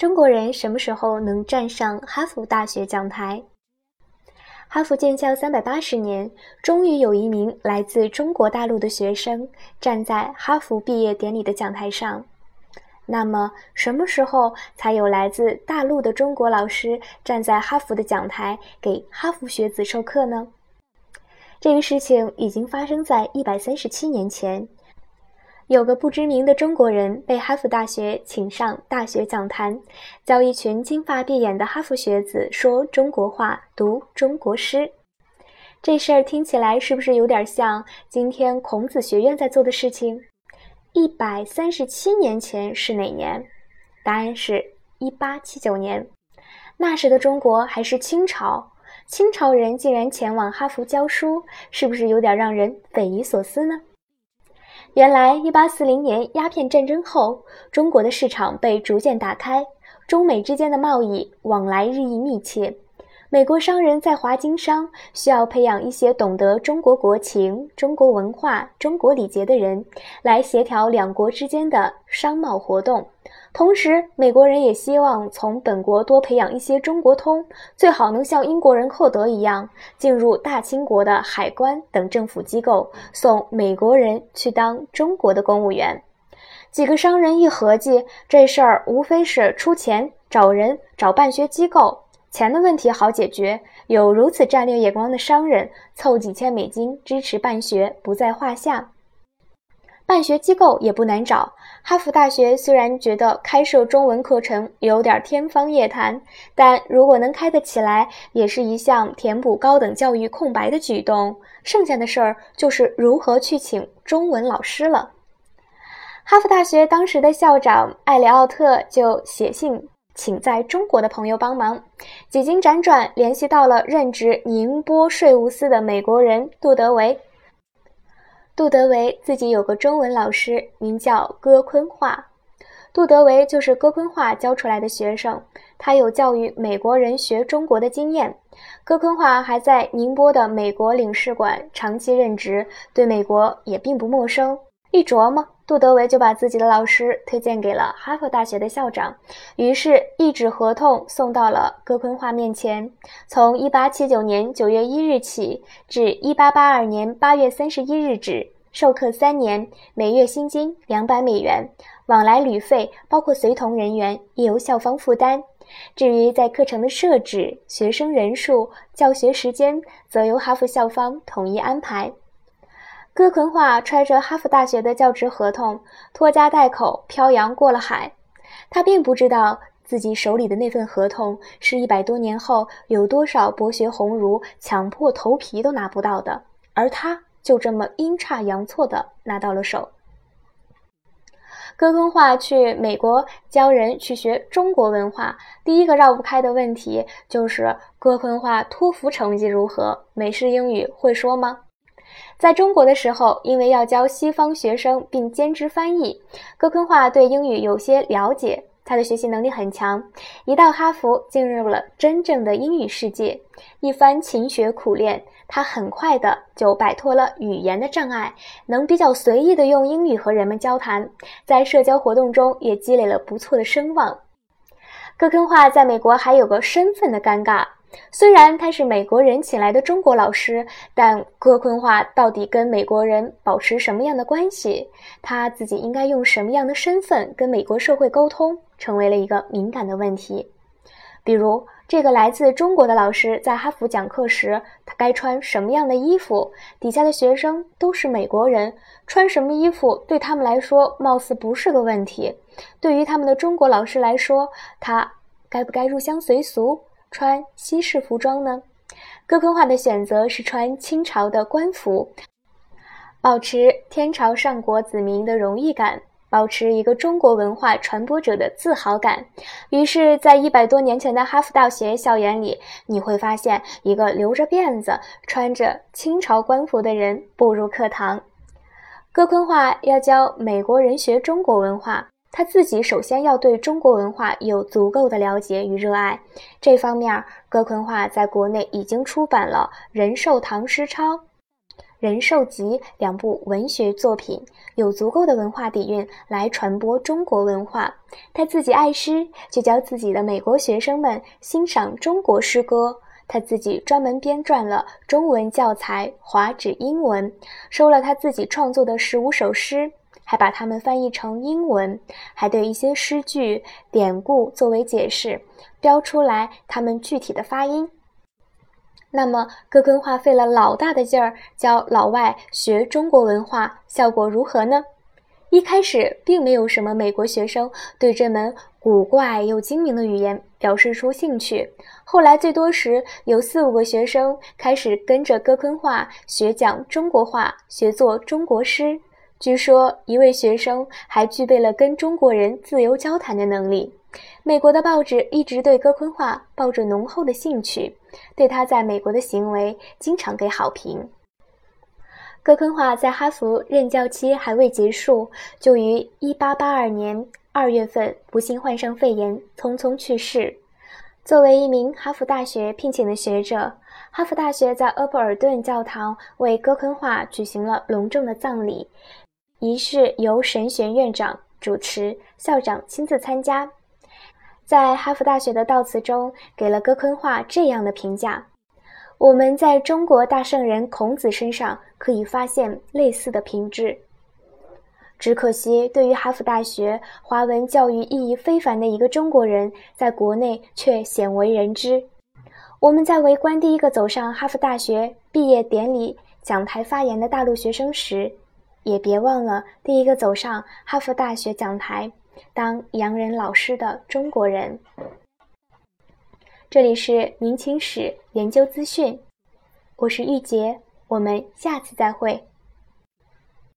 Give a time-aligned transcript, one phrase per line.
[0.00, 3.42] 中国人什么时候能站上哈佛大学讲台？
[4.66, 6.30] 哈佛建校三百八十年，
[6.62, 9.46] 终于有一名来自中国大陆的学生
[9.78, 12.24] 站在哈佛毕业典礼的讲台上。
[13.04, 20.48] 那么，什么时候才有来自大陆的中国老师站在哈佛的讲台给哈佛学子授课呢？
[21.60, 24.66] 这个事情已经发生在一百三十七年前。
[25.70, 29.80] 有个不知名的中国人被哈佛大学请上大学讲坛，
[30.24, 34.90] 教一群金发碧眼的哈佛学子说中国话、读中国诗。
[35.80, 40.20] 这事儿听起来是不是有点像今天孔子学院在做的事情？
[40.92, 43.46] 一百三十七年前是哪年？
[44.02, 46.04] 答案是一八七九年。
[46.78, 48.72] 那时的中国还是清朝，
[49.06, 53.82] 清朝人竟然前往哈佛教书，是不是有点让人匪夷所思呢？
[54.94, 59.64] 原来，一八四零年鸦片战争后，中国的市场被逐渐打开，
[60.08, 62.76] 中美之间的贸易往来日益密切。
[63.32, 69.84] 美国商人在华经商，需要培养一些懂得中国国情、中国文化、中国礼节的人，
[70.22, 73.06] 来协调两国之间的商贸活动。
[73.52, 86.02] 同时，美国人也希望从本国多培养一些中国通，最好能像英国人寇德一样，进入大清国的海关等政府机构，送美国人去当中国的公务员。
[86.72, 91.96] 几个商人一合计，这事儿无非是出钱找人找办学机构，
[92.30, 93.60] 钱的问题好解决。
[93.88, 98.90] 有如此战略眼光的商人，凑几千美金支持办学不在话下。
[100.06, 101.52] 办学机构也不难找。
[101.82, 106.20] 哈佛大学虽然觉得开设中文课程有点天方夜谭，
[106.54, 111.36] 但如果能开得起来，也是一项填补高等教育空白的举动。
[111.62, 115.10] 剩下的事儿就是如何去请中文老师了。
[116.24, 119.88] 哈佛大学当时的校长艾里奥特就写信
[120.20, 121.82] 请在中国的朋友帮忙，
[122.28, 127.18] 几经辗转联系到了任职宁波税务司的美国人杜德维。
[128.54, 132.26] 杜德维自己有个中文老师，名叫戈坤化。
[132.92, 135.42] 杜德维就是戈坤化教出来的学生，
[135.78, 138.36] 他有教育美国人学中国的经验。
[138.84, 144.58] 戈坤化还在宁波的美国领事馆长期任职，对美国也并不陌生。
[144.90, 149.14] 一琢磨，杜德维就把自己的老师推荐给了哈佛大学的校长，
[149.54, 152.90] 于是，一纸合同送到了戈坤化面前。
[153.28, 159.64] 从1879年9月1日起至1882年8月31日止，授课三年，
[159.94, 161.68] 每月薪金两百美元，
[162.06, 165.40] 往来旅费包括随同人员亦由校方负担。
[165.94, 172.10] 至于在课程的设置、学生人数、教学时间，则由哈佛校方统一安排。
[173.20, 175.78] 戈坤化揣着哈佛大学的教职合同，
[176.14, 178.10] 拖家带口漂洋过了海。
[178.70, 186.42] 他并不知道自己手里的那份合同是一百多年后有多少博学鸿儒抢破头皮都拿不到的，
[186.72, 189.90] 而他就这么阴差阳错的拿到了手。
[191.76, 200.06] 戈坤化去美国教人去学中国文化，第一个绕不开的问题就是戈坤化托福成绩如何？
[200.14, 201.58] 美式英语会说吗？
[202.38, 206.20] 在中国的时候，因为要教西方学生并兼职翻译，
[206.56, 208.64] 戈昆化对英语有些了解。
[208.82, 210.02] 他的学习能力很强，
[210.46, 213.40] 一到哈佛，进入了真正的英语世界。
[213.78, 218.34] 一番勤学苦练，他很快的就摆脱了语言的障碍，
[218.66, 221.08] 能比较随意的用英语和人们交谈，
[221.44, 224.18] 在社交活动中也积累了不错的声望。
[225.16, 227.64] 戈昆化在美国还有个身份的尴尬。
[228.12, 234.88] 虽然他是美国人请来的中国老师，但戈坤化到底跟美国人保持什么样的关系？
[235.20, 240.46] 他自己应该用什么样的身份跟美国社会沟通，成为了一个敏感的问题。
[241.22, 246.50] 比如，这个来自中国的老师在哈佛讲课时，他该穿什么样的衣服？
[246.78, 248.72] 底下的学生都是美国人，
[249.06, 252.34] 穿什么衣服对他们来说貌似不是个问题。
[252.80, 254.48] 对于他们的中国老师来说，
[254.78, 255.12] 他
[255.48, 256.80] 该不该入乡随俗？
[257.10, 258.62] 穿西式服装呢？
[259.26, 262.12] 戈坤化的选择是穿清朝的官服，
[263.20, 269.24] 保持天朝上国子民的荣誉感，保持一个中国文化传播者的自豪感。
[269.70, 278.20] 于是，在一百多年前的哈佛大学校园里，你会发现一个留着辫子、穿着清朝官服的人步入课堂。
[279.12, 282.09] 戈坤化要教美国人学中国文化。
[282.32, 286.20] 他自己首先要对中国文化有足够的了解与热爱，
[286.60, 291.14] 这方面，葛坤化在国内已经出版了《仁寿唐诗抄》，
[291.98, 292.64] 仁寿集》
[292.98, 294.40] 两部文学作品，
[294.76, 297.92] 有足够的文化底蕴来传播中国文化。
[298.32, 302.96] 他自己爱诗，就教自己的美国学生们欣赏中国诗歌。
[303.26, 307.32] 他自己专门编撰了中文教材，华指英文，
[307.70, 309.92] 收了他自己创作的十五首诗，
[310.30, 311.98] 还把它们翻译成英文，
[312.34, 315.40] 还对一些诗句典故作为解释，
[315.80, 317.90] 标出来它们具体的发音。
[319.10, 324.84] 那么，哥昆话费了老大的劲儿教老外学中国文化，效果如何呢？
[325.48, 327.68] 一开始并没有什么美国学生
[327.98, 331.68] 对这门古怪又精明的语言表示出兴趣。
[332.04, 339.00] 后来最多时有四五个学生开始跟着哥昆话学讲中国话，学做中国诗。
[339.40, 343.90] 据说一位学生还具备了跟中国人自由交谈的能力。
[344.42, 347.96] 美国的报纸一直对哥昆话抱着浓厚的兴趣，
[348.36, 351.08] 对他在美国的行为经常给好评。
[352.42, 360.54] 哥昆话在哈佛任教期还未结束，就于1882年2月份不幸患上肺炎，匆匆去世。
[361.24, 363.72] 作为一名哈佛大学聘请的学者，
[364.10, 368.88] 哈佛大学在厄伯尔顿教堂为哥昆话举行了隆重的葬礼，
[369.60, 373.70] 仪式由神学院长主持，校长亲自参加。
[374.64, 378.46] 在哈佛大学的悼词中，给了哥昆话这样的评价。
[379.18, 383.98] 我们在中国大圣人孔子身上可以发现类似的品质，
[385.18, 392.02] 只可惜对于哈佛大学华文教育意义非凡的一个中国人，在国内却鲜为人知。
[392.78, 398.32] 我们在围观第一个走上哈佛大学毕业典礼讲台发言的大陆学生时，
[398.82, 402.10] 也别忘了第一个走上哈佛大学讲台
[402.54, 404.78] 当洋人老师的中国人。
[406.68, 409.20] 这里是明清史研究资讯，
[409.96, 412.44] 我是玉洁，我们下次再会。